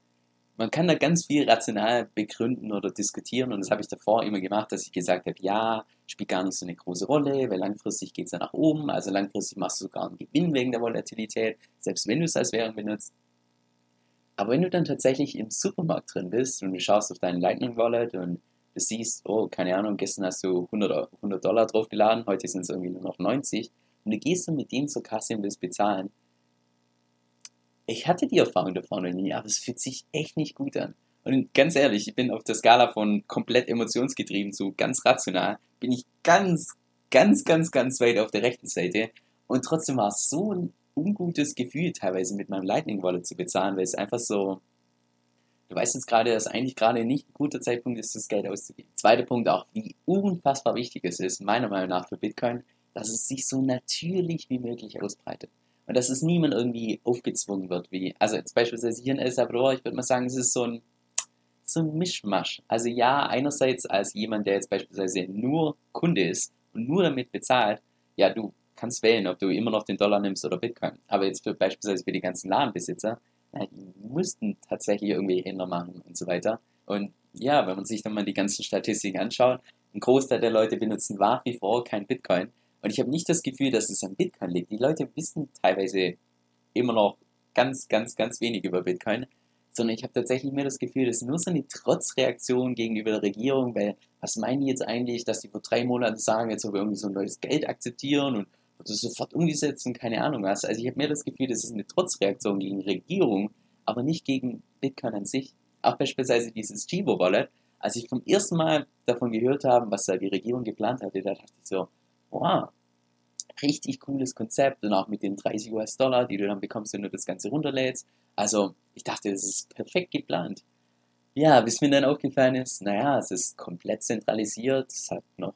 man 0.57 0.69
kann 0.69 0.87
da 0.87 0.93
ganz 0.93 1.25
viel 1.25 1.49
rational 1.49 2.07
begründen 2.13 2.71
oder 2.71 2.91
diskutieren 2.91 3.53
und 3.53 3.61
das 3.61 3.71
habe 3.71 3.81
ich 3.81 3.87
davor 3.87 4.23
immer 4.23 4.39
gemacht, 4.39 4.71
dass 4.71 4.85
ich 4.85 4.91
gesagt 4.91 5.25
habe, 5.25 5.35
ja, 5.39 5.85
spielt 6.05 6.29
gar 6.29 6.43
nicht 6.43 6.57
so 6.57 6.65
eine 6.65 6.75
große 6.75 7.07
Rolle, 7.07 7.49
weil 7.49 7.57
langfristig 7.57 8.13
geht 8.13 8.27
es 8.27 8.33
ja 8.33 8.39
nach 8.39 8.53
oben, 8.53 8.89
also 8.89 9.09
langfristig 9.09 9.57
machst 9.57 9.81
du 9.81 9.85
sogar 9.85 10.07
einen 10.07 10.17
Gewinn 10.17 10.53
wegen 10.53 10.71
der 10.71 10.81
Volatilität, 10.81 11.57
selbst 11.79 12.07
wenn 12.07 12.19
du 12.19 12.25
es 12.25 12.35
als 12.35 12.51
Währung 12.51 12.75
benutzt. 12.75 13.13
Aber 14.35 14.51
wenn 14.51 14.61
du 14.61 14.69
dann 14.69 14.85
tatsächlich 14.85 15.37
im 15.37 15.49
Supermarkt 15.49 16.13
drin 16.13 16.29
bist 16.29 16.61
und 16.61 16.73
du 16.73 16.79
schaust 16.79 17.11
auf 17.11 17.19
deinen 17.19 17.41
Lightning 17.41 17.75
Wallet 17.77 18.13
und 18.15 18.41
du 18.73 18.79
siehst, 18.79 19.27
oh, 19.27 19.47
keine 19.47 19.75
Ahnung, 19.75 19.97
gestern 19.97 20.25
hast 20.25 20.43
du 20.43 20.65
100, 20.65 21.13
100 21.15 21.43
Dollar 21.43 21.65
draufgeladen, 21.65 22.25
heute 22.25 22.47
sind 22.47 22.61
es 22.61 22.69
irgendwie 22.69 22.89
nur 22.89 23.01
noch 23.01 23.17
90 23.17 23.71
und 24.05 24.11
du 24.11 24.19
gehst 24.19 24.47
dann 24.47 24.55
mit 24.55 24.71
denen 24.71 24.87
zur 24.87 25.03
Kasse 25.03 25.35
und 25.35 25.43
willst 25.43 25.59
bezahlen, 25.59 26.11
ich 27.85 28.07
hatte 28.07 28.27
die 28.27 28.37
Erfahrung 28.37 28.73
davon 28.73 29.03
noch 29.03 29.11
nie, 29.11 29.33
aber 29.33 29.45
es 29.45 29.57
fühlt 29.57 29.79
sich 29.79 30.05
echt 30.11 30.37
nicht 30.37 30.55
gut 30.55 30.77
an. 30.77 30.95
Und 31.23 31.53
ganz 31.53 31.75
ehrlich, 31.75 32.07
ich 32.07 32.15
bin 32.15 32.31
auf 32.31 32.43
der 32.43 32.55
Skala 32.55 32.91
von 32.91 33.25
komplett 33.27 33.67
emotionsgetrieben 33.69 34.53
zu 34.53 34.73
ganz 34.73 35.05
rational, 35.05 35.57
bin 35.79 35.91
ich 35.91 36.05
ganz, 36.23 36.73
ganz, 37.11 37.43
ganz, 37.43 37.71
ganz 37.71 37.99
weit 37.99 38.17
auf 38.19 38.31
der 38.31 38.43
rechten 38.43 38.67
Seite. 38.67 39.09
Und 39.47 39.63
trotzdem 39.63 39.97
war 39.97 40.09
es 40.09 40.29
so 40.29 40.53
ein 40.53 40.73
ungutes 40.95 41.55
Gefühl, 41.55 41.91
teilweise 41.91 42.35
mit 42.35 42.49
meinem 42.49 42.63
Lightning 42.63 43.01
Wallet 43.01 43.25
zu 43.25 43.35
bezahlen, 43.35 43.75
weil 43.75 43.83
es 43.83 43.95
einfach 43.95 44.19
so, 44.19 44.61
du 45.69 45.75
weißt 45.75 45.95
jetzt 45.95 46.07
gerade, 46.07 46.33
dass 46.33 46.47
eigentlich 46.47 46.75
gerade 46.75 47.05
nicht 47.05 47.29
ein 47.29 47.33
guter 47.33 47.61
Zeitpunkt 47.61 47.99
ist, 47.99 48.15
das 48.15 48.27
Geld 48.27 48.47
auszugeben. 48.47 48.89
Zweiter 48.95 49.23
Punkt 49.23 49.47
auch, 49.49 49.65
wie 49.73 49.95
unfassbar 50.05 50.75
wichtig 50.75 51.03
es 51.05 51.19
ist, 51.19 51.41
meiner 51.41 51.69
Meinung 51.69 51.89
nach 51.89 52.07
für 52.07 52.17
Bitcoin, 52.17 52.63
dass 52.93 53.09
es 53.09 53.27
sich 53.27 53.47
so 53.47 53.61
natürlich 53.61 54.49
wie 54.49 54.59
möglich 54.59 55.01
ausbreitet. 55.01 55.49
Und 55.85 55.97
dass 55.97 56.09
es 56.09 56.21
niemand 56.21 56.53
irgendwie 56.53 57.01
aufgezwungen 57.03 57.69
wird, 57.69 57.91
wie, 57.91 58.15
also 58.19 58.35
jetzt 58.35 58.55
beispielsweise 58.55 59.01
hier 59.01 59.13
in 59.13 59.19
El 59.19 59.31
Salvador, 59.31 59.73
ich 59.73 59.83
würde 59.83 59.95
mal 59.95 60.03
sagen, 60.03 60.25
es 60.25 60.37
ist 60.37 60.53
so 60.53 60.63
ein, 60.63 60.81
so 61.65 61.81
ein 61.81 61.97
Mischmasch. 61.97 62.61
Also 62.67 62.89
ja, 62.89 63.25
einerseits 63.25 63.85
als 63.85 64.13
jemand, 64.13 64.47
der 64.47 64.55
jetzt 64.55 64.69
beispielsweise 64.69 65.25
nur 65.27 65.75
Kunde 65.91 66.29
ist 66.29 66.53
und 66.73 66.87
nur 66.87 67.03
damit 67.03 67.31
bezahlt, 67.31 67.81
ja, 68.15 68.29
du 68.29 68.53
kannst 68.75 69.03
wählen, 69.03 69.27
ob 69.27 69.39
du 69.39 69.49
immer 69.49 69.71
noch 69.71 69.83
den 69.83 69.97
Dollar 69.97 70.19
nimmst 70.19 70.45
oder 70.45 70.57
Bitcoin. 70.57 70.93
Aber 71.07 71.25
jetzt 71.25 71.43
für 71.43 71.53
beispielsweise 71.53 72.03
für 72.03 72.11
die 72.11 72.21
ganzen 72.21 72.49
Ladenbesitzer, 72.49 73.19
na, 73.51 73.65
die 73.65 73.93
mussten 74.07 74.57
tatsächlich 74.67 75.11
irgendwie 75.11 75.41
Händler 75.41 75.67
machen 75.67 76.01
und 76.05 76.17
so 76.17 76.27
weiter. 76.27 76.59
Und 76.85 77.13
ja, 77.33 77.65
wenn 77.67 77.75
man 77.75 77.85
sich 77.85 78.01
dann 78.01 78.13
mal 78.13 78.25
die 78.25 78.33
ganzen 78.33 78.63
Statistiken 78.63 79.19
anschaut, 79.19 79.61
ein 79.93 79.99
Großteil 79.99 80.39
der 80.39 80.51
Leute 80.51 80.77
benutzen 80.77 81.17
nach 81.17 81.45
wie 81.45 81.57
vor 81.57 81.83
kein 81.83 82.05
Bitcoin. 82.05 82.49
Und 82.83 82.91
ich 82.91 82.99
habe 82.99 83.09
nicht 83.09 83.29
das 83.29 83.41
Gefühl, 83.41 83.71
dass 83.71 83.89
es 83.89 84.03
an 84.03 84.15
Bitcoin 84.15 84.51
liegt. 84.51 84.69
Die 84.69 84.77
Leute 84.77 85.09
wissen 85.15 85.49
teilweise 85.61 86.15
immer 86.73 86.93
noch 86.93 87.17
ganz, 87.53 87.87
ganz, 87.87 88.15
ganz 88.15 88.41
wenig 88.41 88.65
über 88.65 88.81
Bitcoin, 88.81 89.25
sondern 89.71 89.95
ich 89.95 90.03
habe 90.03 90.13
tatsächlich 90.13 90.51
mehr 90.51 90.65
das 90.65 90.77
Gefühl, 90.77 91.05
das 91.05 91.17
ist 91.17 91.27
nur 91.27 91.39
so 91.39 91.49
eine 91.49 91.65
Trotzreaktion 91.65 92.75
gegenüber 92.75 93.11
der 93.11 93.23
Regierung, 93.23 93.73
weil 93.73 93.95
was 94.19 94.35
meinen 94.35 94.61
die 94.61 94.67
jetzt 94.67 94.85
eigentlich, 94.85 95.23
dass 95.23 95.39
die 95.39 95.47
vor 95.47 95.61
drei 95.61 95.85
Monaten 95.85 96.17
sagen, 96.17 96.51
jetzt 96.51 96.63
sollen 96.63 96.73
wir 96.73 96.81
irgendwie 96.81 96.99
so 96.99 97.07
ein 97.07 97.13
neues 97.13 97.39
Geld 97.39 97.67
akzeptieren 97.67 98.35
und 98.35 98.47
das 98.79 98.99
sofort 98.99 99.33
umgesetzt 99.33 99.85
und 99.85 99.97
keine 99.97 100.21
Ahnung 100.21 100.43
was. 100.43 100.65
Also 100.65 100.81
ich 100.81 100.87
habe 100.87 100.97
mehr 100.97 101.07
das 101.07 101.23
Gefühl, 101.23 101.47
das 101.47 101.63
ist 101.63 101.71
eine 101.71 101.87
Trotzreaktion 101.87 102.59
gegen 102.59 102.81
die 102.81 102.85
Regierung, 102.85 103.51
aber 103.85 104.03
nicht 104.03 104.25
gegen 104.25 104.61
Bitcoin 104.81 105.13
an 105.13 105.25
sich. 105.25 105.53
Auch 105.81 105.97
beispielsweise 105.97 106.51
dieses 106.51 106.85
Chivo 106.85 107.17
Wallet, 107.17 107.49
als 107.79 107.95
ich 107.95 108.09
vom 108.09 108.21
ersten 108.25 108.57
Mal 108.57 108.87
davon 109.05 109.31
gehört 109.31 109.63
habe, 109.63 109.89
was 109.89 110.03
da 110.03 110.17
die 110.17 110.27
Regierung 110.27 110.65
geplant 110.65 111.01
hatte, 111.01 111.21
da 111.21 111.33
dachte 111.33 111.45
ich 111.45 111.67
so, 111.67 111.87
wow, 112.33 112.69
richtig 113.61 113.99
cooles 113.99 114.35
Konzept 114.35 114.83
und 114.83 114.93
auch 114.93 115.07
mit 115.07 115.23
den 115.23 115.35
30 115.35 115.71
US-Dollar, 115.71 116.25
die 116.25 116.37
du 116.37 116.47
dann 116.47 116.59
bekommst, 116.59 116.93
wenn 116.93 117.03
du 117.03 117.09
das 117.09 117.25
Ganze 117.25 117.49
runterlädst. 117.49 118.07
Also 118.35 118.75
ich 118.93 119.03
dachte, 119.03 119.31
das 119.31 119.43
ist 119.43 119.73
perfekt 119.73 120.11
geplant. 120.11 120.63
Ja, 121.35 121.61
bis 121.61 121.81
mir 121.81 121.89
dann 121.89 122.05
aufgefallen 122.05 122.55
ist, 122.55 122.81
naja, 122.81 123.17
es 123.17 123.31
ist 123.31 123.57
komplett 123.57 124.03
zentralisiert, 124.03 124.91
es 124.91 125.09
hat 125.09 125.23
noch 125.37 125.55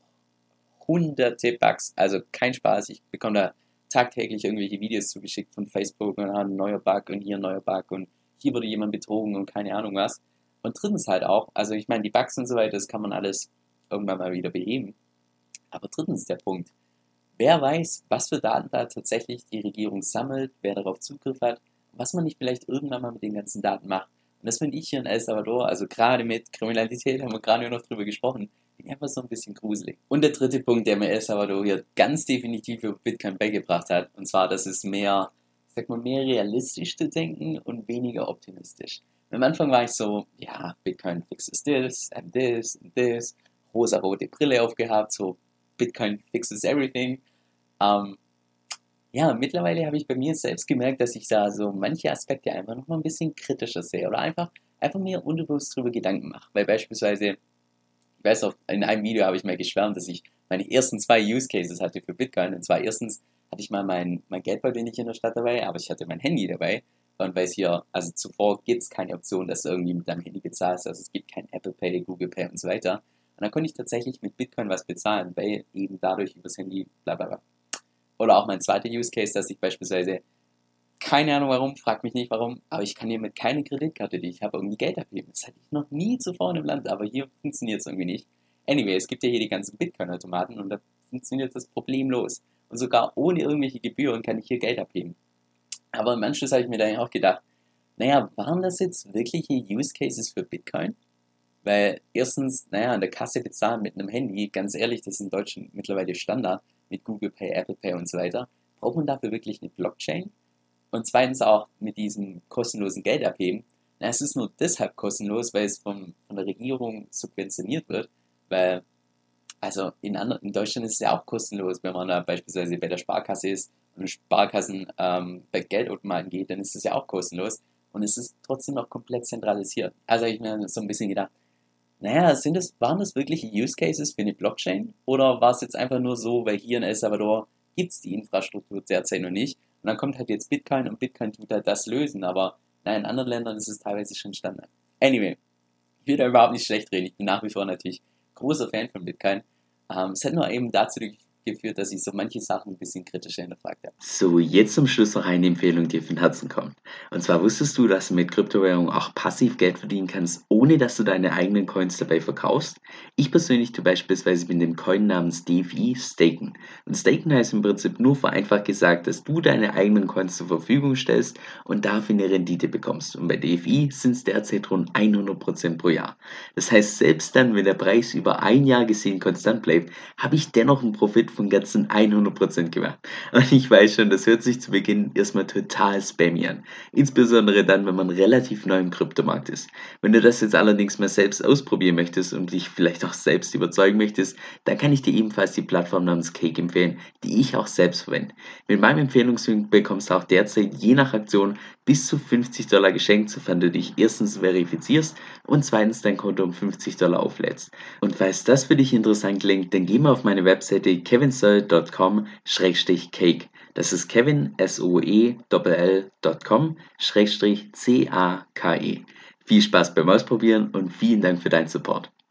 hunderte 0.87 1.53
Bugs, 1.53 1.93
also 1.95 2.19
kein 2.31 2.53
Spaß, 2.53 2.89
ich 2.89 3.03
bekomme 3.11 3.39
da 3.39 3.53
tagtäglich 3.89 4.43
irgendwelche 4.43 4.79
Videos 4.79 5.07
zugeschickt 5.07 5.53
von 5.53 5.67
Facebook 5.67 6.17
und 6.17 6.29
ein 6.29 6.55
neuer 6.55 6.79
Bug 6.79 7.09
und 7.09 7.21
hier 7.21 7.37
ein 7.37 7.41
neuer 7.41 7.61
Bug 7.61 7.91
und 7.91 8.07
hier 8.39 8.53
wurde 8.53 8.67
jemand 8.67 8.91
betrogen 8.91 9.35
und 9.35 9.45
keine 9.45 9.75
Ahnung 9.75 9.95
was. 9.95 10.21
Und 10.63 10.77
drittens 10.81 11.07
halt 11.07 11.23
auch, 11.23 11.49
also 11.53 11.73
ich 11.73 11.87
meine, 11.87 12.03
die 12.03 12.09
Bugs 12.09 12.37
und 12.37 12.47
so 12.47 12.55
weiter, 12.55 12.71
das 12.71 12.87
kann 12.87 13.01
man 13.01 13.13
alles 13.13 13.49
irgendwann 13.89 14.17
mal 14.17 14.31
wieder 14.31 14.49
beheben. 14.49 14.95
Aber 15.69 15.87
drittens 15.87 16.25
der 16.25 16.37
Punkt, 16.37 16.71
wer 17.37 17.61
weiß, 17.61 18.05
was 18.09 18.29
für 18.29 18.39
Daten 18.39 18.69
da 18.71 18.85
tatsächlich 18.85 19.45
die 19.45 19.61
Regierung 19.61 20.01
sammelt, 20.01 20.51
wer 20.61 20.75
darauf 20.75 20.99
Zugriff 20.99 21.39
hat, 21.41 21.61
was 21.93 22.13
man 22.13 22.23
nicht 22.23 22.37
vielleicht 22.37 22.67
irgendwann 22.67 23.01
mal 23.01 23.11
mit 23.11 23.23
den 23.23 23.33
ganzen 23.33 23.61
Daten 23.61 23.87
macht. 23.87 24.09
Und 24.41 24.47
das 24.47 24.59
finde 24.59 24.77
ich 24.77 24.89
hier 24.89 24.99
in 24.99 25.05
El 25.05 25.19
Salvador, 25.19 25.67
also 25.67 25.87
gerade 25.87 26.23
mit 26.23 26.51
Kriminalität 26.53 27.21
haben 27.21 27.31
wir 27.31 27.39
gerade 27.39 27.69
noch 27.69 27.81
drüber 27.81 28.05
gesprochen, 28.05 28.49
einfach 28.89 29.07
so 29.07 29.21
ein 29.21 29.27
bisschen 29.27 29.53
gruselig. 29.53 29.97
Und 30.07 30.21
der 30.21 30.31
dritte 30.31 30.61
Punkt, 30.61 30.87
der 30.87 30.97
mir 30.97 31.09
El 31.09 31.21
Salvador 31.21 31.63
hier 31.63 31.83
ganz 31.95 32.25
definitiv 32.25 32.83
über 32.83 32.97
Bitcoin 33.03 33.37
beigebracht 33.37 33.89
hat, 33.89 34.09
und 34.15 34.27
zwar, 34.27 34.47
dass 34.47 34.65
es 34.65 34.83
mehr, 34.83 35.31
sag 35.75 35.89
mal, 35.89 35.97
mehr 35.99 36.23
realistisch 36.23 36.95
zu 36.95 37.09
denken 37.09 37.59
und 37.59 37.87
weniger 37.87 38.27
optimistisch. 38.27 39.01
Am 39.29 39.43
Anfang 39.43 39.71
war 39.71 39.83
ich 39.83 39.91
so, 39.91 40.25
ja, 40.37 40.75
Bitcoin 40.83 41.23
fixes 41.23 41.63
this 41.63 42.09
and 42.13 42.31
this 42.31 42.79
and 42.81 42.95
this, 42.95 43.35
rosa-rote 43.73 44.27
Brille 44.27 44.61
aufgehabt, 44.61 45.11
so 45.11 45.37
Bitcoin 45.77 46.19
fixes 46.31 46.63
everything. 46.63 47.21
Ähm, 47.81 48.17
ja, 49.11 49.33
mittlerweile 49.33 49.85
habe 49.85 49.97
ich 49.97 50.07
bei 50.07 50.15
mir 50.15 50.35
selbst 50.35 50.67
gemerkt, 50.67 51.01
dass 51.01 51.15
ich 51.15 51.27
da 51.27 51.49
so 51.49 51.71
manche 51.71 52.11
Aspekte 52.11 52.51
einfach 52.51 52.75
noch 52.75 52.87
mal 52.87 52.97
ein 52.97 53.03
bisschen 53.03 53.33
kritischer 53.35 53.81
sehe 53.81 54.07
oder 54.07 54.19
einfach, 54.19 54.51
einfach 54.79 54.99
mir 54.99 55.25
unbewusst 55.25 55.75
darüber 55.75 55.91
Gedanken 55.91 56.29
mache. 56.29 56.49
Weil 56.53 56.65
beispielsweise, 56.65 57.37
ich 58.17 58.23
weiß 58.23 58.43
auch, 58.43 58.55
in 58.67 58.83
einem 58.83 59.03
Video 59.03 59.25
habe 59.25 59.37
ich 59.37 59.43
mal 59.43 59.57
geschwärmt, 59.57 59.97
dass 59.97 60.07
ich 60.07 60.23
meine 60.49 60.69
ersten 60.69 60.99
zwei 60.99 61.21
Use 61.21 61.47
Cases 61.47 61.79
hatte 61.81 62.01
für 62.01 62.13
Bitcoin. 62.13 62.53
Und 62.53 62.65
zwar 62.65 62.81
erstens 62.81 63.21
hatte 63.51 63.61
ich 63.61 63.69
mal 63.69 63.83
mein, 63.83 64.23
mein 64.29 64.43
Geldbeutel 64.43 64.83
nicht 64.83 64.99
in 64.99 65.07
der 65.07 65.13
Stadt 65.13 65.35
dabei, 65.35 65.65
aber 65.65 65.79
ich 65.79 65.89
hatte 65.89 66.05
mein 66.05 66.19
Handy 66.19 66.47
dabei. 66.47 66.83
Und 67.17 67.35
weil 67.35 67.45
es 67.45 67.53
hier, 67.53 67.83
also 67.91 68.11
zuvor 68.11 68.61
gibt 68.63 68.83
es 68.83 68.89
keine 68.89 69.15
Option, 69.15 69.47
dass 69.47 69.63
du 69.63 69.69
irgendwie 69.69 69.93
mit 69.93 70.07
deinem 70.07 70.21
Handy 70.21 70.39
bezahlst. 70.39 70.87
Also 70.87 71.01
es 71.01 71.11
gibt 71.11 71.31
kein 71.33 71.47
Apple 71.51 71.73
Pay, 71.73 72.01
Google 72.01 72.29
Pay 72.29 72.49
und 72.49 72.59
so 72.59 72.67
weiter. 72.67 73.01
Und 73.37 73.43
dann 73.43 73.51
konnte 73.51 73.67
ich 73.67 73.73
tatsächlich 73.73 74.19
mit 74.23 74.35
Bitcoin 74.35 74.67
was 74.67 74.83
bezahlen, 74.83 75.31
weil 75.35 75.63
eben 75.73 75.99
dadurch 76.01 76.35
übers 76.35 76.57
Handy 76.57 76.87
bla 77.03 77.13
bla 77.13 77.27
bla. 77.27 77.41
Oder 78.17 78.37
auch 78.37 78.47
mein 78.47 78.61
zweiter 78.61 78.89
Use 78.89 79.11
Case, 79.11 79.33
dass 79.33 79.51
ich 79.51 79.59
beispielsweise, 79.59 80.21
keine 80.99 81.35
Ahnung 81.35 81.49
warum, 81.49 81.75
frag 81.75 82.03
mich 82.03 82.15
nicht 82.15 82.31
warum, 82.31 82.61
aber 82.71 82.81
ich 82.81 82.95
kann 82.95 83.09
hier 83.09 83.19
mit 83.19 83.35
keiner 83.35 83.61
Kreditkarte, 83.61 84.19
die 84.19 84.29
ich 84.29 84.41
habe, 84.41 84.57
irgendwie 84.57 84.77
Geld 84.77 84.97
abheben. 84.97 85.29
Das 85.31 85.45
hatte 85.45 85.57
ich 85.61 85.71
noch 85.71 85.91
nie 85.91 86.17
zuvor 86.17 86.49
in 86.49 86.57
einem 86.57 86.65
Land, 86.65 86.89
aber 86.89 87.05
hier 87.05 87.27
funktioniert 87.41 87.81
es 87.81 87.85
irgendwie 87.85 88.05
nicht. 88.05 88.27
Anyway, 88.65 88.95
es 88.95 89.07
gibt 89.07 89.21
ja 89.21 89.29
hier 89.29 89.39
die 89.39 89.49
ganzen 89.49 89.77
Bitcoin-Automaten 89.77 90.59
und 90.59 90.69
da 90.69 90.79
funktioniert 91.09 91.55
das 91.55 91.67
problemlos. 91.67 92.41
Und 92.69 92.77
sogar 92.79 93.13
ohne 93.15 93.41
irgendwelche 93.41 93.79
Gebühren 93.79 94.23
kann 94.23 94.39
ich 94.39 94.47
hier 94.47 94.57
Geld 94.57 94.79
abheben. 94.79 95.15
Aber 95.91 96.13
im 96.13 96.23
Anschluss 96.23 96.51
habe 96.51 96.63
ich 96.63 96.67
mir 96.67 96.79
dann 96.79 96.97
auch 96.97 97.11
gedacht, 97.11 97.43
naja, 97.97 98.29
waren 98.35 98.61
das 98.61 98.79
jetzt 98.79 99.13
wirkliche 99.13 99.53
Use 99.53 99.93
Cases 99.93 100.31
für 100.31 100.43
Bitcoin? 100.43 100.95
Weil 101.67 101.99
erstens, 102.13 102.65
naja, 102.71 102.93
an 102.93 103.01
der 103.01 103.09
Kasse 103.09 103.41
bezahlen 103.41 103.81
mit 103.81 103.95
einem 103.95 104.07
Handy, 104.07 104.47
ganz 104.47 104.73
ehrlich, 104.73 105.01
das 105.01 105.15
ist 105.15 105.19
in 105.19 105.29
Deutschland 105.29 105.75
mittlerweile 105.75 106.15
Standard 106.15 106.63
mit 106.89 107.03
Google 107.03 107.29
Pay, 107.29 107.49
Apple 107.49 107.75
Pay 107.75 107.93
und 107.93 108.07
so 108.07 108.17
weiter. 108.17 108.47
Braucht 108.79 108.95
man 108.95 109.05
dafür 109.05 109.33
wirklich 109.33 109.61
eine 109.61 109.69
Blockchain? 109.71 110.31
Und 110.91 111.05
zweitens 111.05 111.41
auch 111.41 111.67
mit 111.81 111.97
diesem 111.97 112.41
kostenlosen 112.47 113.03
Geld 113.03 113.25
abheben. 113.25 113.65
Na, 113.99 114.07
es 114.07 114.21
ist 114.21 114.37
nur 114.37 114.49
deshalb 114.57 114.95
kostenlos, 114.95 115.53
weil 115.53 115.65
es 115.65 115.79
vom, 115.79 116.13
von 116.27 116.37
der 116.37 116.45
Regierung 116.45 117.07
subventioniert 117.11 117.89
wird, 117.89 118.09
weil 118.47 118.81
also 119.59 119.91
in, 119.99 120.15
anderen, 120.15 120.43
in 120.43 120.53
Deutschland 120.53 120.85
ist 120.85 120.93
es 120.93 120.99
ja 120.99 121.19
auch 121.19 121.25
kostenlos, 121.25 121.83
wenn 121.83 121.91
man 121.91 122.07
da 122.07 122.21
beispielsweise 122.21 122.77
bei 122.77 122.87
der 122.87 122.97
Sparkasse 122.97 123.49
ist 123.49 123.73
und 123.97 124.09
Sparkassen 124.09 124.87
ähm, 124.97 125.43
bei 125.51 125.59
Geldautomaten 125.59 126.29
geht, 126.29 126.49
dann 126.49 126.61
ist 126.61 126.77
es 126.77 126.83
ja 126.83 126.93
auch 126.93 127.07
kostenlos 127.07 127.61
und 127.91 128.03
es 128.03 128.15
ist 128.15 128.37
trotzdem 128.41 128.75
noch 128.75 128.89
komplett 128.89 129.25
zentralisiert. 129.25 129.93
Also 130.05 130.27
ich 130.27 130.39
mir 130.39 130.65
so 130.69 130.79
ein 130.79 130.87
bisschen 130.87 131.09
gedacht, 131.09 131.31
naja, 131.99 132.35
sind 132.35 132.55
das, 132.55 132.75
waren 132.79 132.99
das 132.99 133.15
wirkliche 133.15 133.47
Use 133.47 133.75
Cases 133.75 134.13
für 134.13 134.21
eine 134.21 134.33
Blockchain? 134.33 134.93
Oder 135.05 135.41
war 135.41 135.51
es 135.51 135.61
jetzt 135.61 135.75
einfach 135.75 135.99
nur 135.99 136.15
so, 136.15 136.45
weil 136.45 136.57
hier 136.57 136.77
in 136.77 136.83
El 136.83 136.95
Salvador 136.95 137.47
gibt 137.75 137.91
es 137.91 138.01
die 138.01 138.13
Infrastruktur 138.13 138.81
derzeit 138.81 139.21
noch 139.21 139.31
nicht? 139.31 139.57
Und 139.81 139.87
dann 139.87 139.97
kommt 139.97 140.17
halt 140.17 140.29
jetzt 140.29 140.49
Bitcoin 140.49 140.87
und 140.87 140.99
Bitcoin 140.99 141.33
tut 141.33 141.51
halt 141.51 141.65
das 141.65 141.87
lösen, 141.87 142.23
aber 142.23 142.57
naja, 142.83 142.99
in 142.99 143.05
anderen 143.05 143.29
Ländern 143.29 143.57
ist 143.57 143.67
es 143.67 143.79
teilweise 143.79 144.15
schon 144.15 144.33
Standard. 144.33 144.69
Anyway, 144.99 145.37
ich 146.01 146.07
will 146.07 146.17
da 146.17 146.27
überhaupt 146.27 146.53
nicht 146.53 146.65
schlecht 146.65 146.91
reden. 146.91 147.07
Ich 147.07 147.15
bin 147.15 147.25
nach 147.25 147.43
wie 147.43 147.49
vor 147.49 147.65
natürlich 147.65 148.01
großer 148.35 148.69
Fan 148.69 148.89
von 148.89 149.03
Bitcoin. 149.03 149.41
Ähm, 149.89 150.11
es 150.11 150.23
hat 150.23 150.33
nur 150.33 150.49
eben 150.49 150.71
dazu 150.71 150.99
geführt, 151.47 151.77
dass 151.77 151.91
ich 151.91 152.03
so 152.03 152.11
manche 152.13 152.41
Sachen 152.41 152.73
ein 152.73 152.77
bisschen 152.77 153.05
kritischer 153.05 153.43
hinterfragt 153.43 153.85
habe. 153.85 153.95
So, 153.99 154.39
jetzt 154.39 154.75
zum 154.75 154.85
Schluss 154.85 155.15
noch 155.15 155.25
eine 155.25 155.47
Empfehlung, 155.47 155.87
die 155.87 156.01
von 156.01 156.17
Herzen 156.17 156.49
kommt. 156.49 156.75
Und 157.09 157.23
zwar 157.23 157.41
wusstest 157.41 157.77
du, 157.77 157.87
dass 157.87 158.09
du 158.09 158.15
mit 158.15 158.31
Kryptowährungen 158.31 158.89
auch 158.89 159.15
passiv 159.15 159.57
Geld 159.57 159.79
verdienen 159.79 160.07
kannst, 160.07 160.45
ohne 160.49 160.77
dass 160.77 160.97
du 160.97 161.03
deine 161.03 161.33
eigenen 161.33 161.65
Coins 161.65 161.97
dabei 161.97 162.19
verkaufst? 162.19 162.79
Ich 163.15 163.31
persönlich 163.31 163.71
tue 163.71 163.83
beispielsweise 163.83 164.47
mit 164.47 164.61
dem 164.61 164.75
Coin 164.75 165.07
namens 165.07 165.45
DFI 165.45 165.95
staken. 165.95 166.53
Und 166.85 166.97
staken 166.97 167.33
heißt 167.33 167.53
im 167.53 167.61
Prinzip 167.61 167.99
nur 167.99 168.15
vereinfacht 168.15 168.65
gesagt, 168.65 169.07
dass 169.07 169.23
du 169.23 169.41
deine 169.41 169.73
eigenen 169.73 170.07
Coins 170.07 170.37
zur 170.37 170.47
Verfügung 170.47 170.95
stellst 170.95 171.39
und 171.63 171.85
dafür 171.85 172.15
eine 172.15 172.29
Rendite 172.29 172.67
bekommst. 172.67 173.15
Und 173.15 173.27
bei 173.27 173.37
DFI 173.37 173.89
sind 173.91 174.11
es 174.11 174.23
derzeit 174.23 174.69
rund 174.69 174.91
100% 174.91 175.77
pro 175.77 175.89
Jahr. 175.89 176.17
Das 176.55 176.71
heißt, 176.71 176.97
selbst 176.97 177.35
dann, 177.35 177.55
wenn 177.55 177.65
der 177.65 177.73
Preis 177.73 178.13
über 178.13 178.43
ein 178.43 178.65
Jahr 178.65 178.85
gesehen 178.85 179.19
konstant 179.19 179.61
bleibt, 179.61 179.91
habe 180.17 180.35
ich 180.35 180.51
dennoch 180.51 180.83
einen 180.83 180.93
Profit 180.93 181.31
von 181.37 181.49
ganzen 181.49 181.87
100% 181.87 182.71
gemacht. 182.71 182.99
Und 183.31 183.51
ich 183.51 183.71
weiß 183.71 183.95
schon, 183.95 184.09
das 184.09 184.27
hört 184.27 184.43
sich 184.43 184.59
zu 184.59 184.71
Beginn 184.71 185.11
erstmal 185.13 185.47
total 185.47 186.01
spammy 186.01 186.47
an. 186.47 186.63
Insbesondere 186.91 187.63
dann, 187.63 187.85
wenn 187.85 187.95
man 187.95 188.09
relativ 188.09 188.65
neu 188.65 188.79
im 188.79 188.89
Kryptomarkt 188.89 189.49
ist. 189.49 189.69
Wenn 190.01 190.11
du 190.11 190.19
das 190.19 190.41
jetzt 190.41 190.55
allerdings 190.55 190.99
mal 190.99 191.07
selbst 191.07 191.45
ausprobieren 191.45 191.95
möchtest 191.95 192.33
und 192.33 192.51
dich 192.51 192.69
vielleicht 192.69 193.05
auch 193.05 193.13
selbst 193.13 193.55
überzeugen 193.55 193.97
möchtest, 193.97 194.37
dann 194.65 194.77
kann 194.77 194.91
ich 194.91 195.01
dir 195.01 195.13
ebenfalls 195.13 195.53
die 195.53 195.61
Plattform 195.61 196.05
namens 196.05 196.33
Cake 196.33 196.61
empfehlen, 196.61 196.97
die 197.23 197.39
ich 197.39 197.55
auch 197.55 197.67
selbst 197.67 198.01
verwende. 198.01 198.33
Mit 198.67 198.81
meinem 198.81 198.99
Empfehlungslink 198.99 199.71
bekommst 199.71 200.09
du 200.09 200.15
auch 200.15 200.23
derzeit 200.25 200.73
je 200.75 200.95
nach 200.95 201.13
Aktion 201.13 201.57
bis 201.87 202.05
zu 202.05 202.19
50 202.19 202.67
Dollar 202.67 202.91
geschenkt, 202.91 203.31
sofern 203.31 203.61
du 203.61 203.71
dich 203.71 203.93
erstens 203.97 204.37
verifizierst 204.37 205.17
und 205.47 205.65
zweitens 205.65 206.03
dein 206.03 206.17
Konto 206.17 206.43
um 206.43 206.53
50 206.53 206.97
Dollar 206.97 207.21
auflädst. 207.21 207.71
Und 208.01 208.15
falls 208.15 208.43
das 208.43 208.65
für 208.65 208.75
dich 208.75 208.93
interessant 208.93 209.39
klingt, 209.39 209.73
dann 209.73 209.87
geh 209.87 209.97
mal 209.97 210.11
auf 210.11 210.25
meine 210.25 210.45
Webseite 210.45 210.99
kevinsoe.com-cake. 210.99 213.49
Das 213.73 213.91
ist 213.93 214.09
kevin, 214.09 214.53
S-O-E-L-L.com, 214.57 215.47
C-A-K-E. 217.73 219.01
Viel 219.45 219.61
Spaß 219.61 219.95
beim 219.95 220.09
Ausprobieren 220.09 220.71
und 220.71 220.91
vielen 220.91 221.21
Dank 221.21 221.41
für 221.41 221.47
deinen 221.49 221.69
Support. 221.69 222.11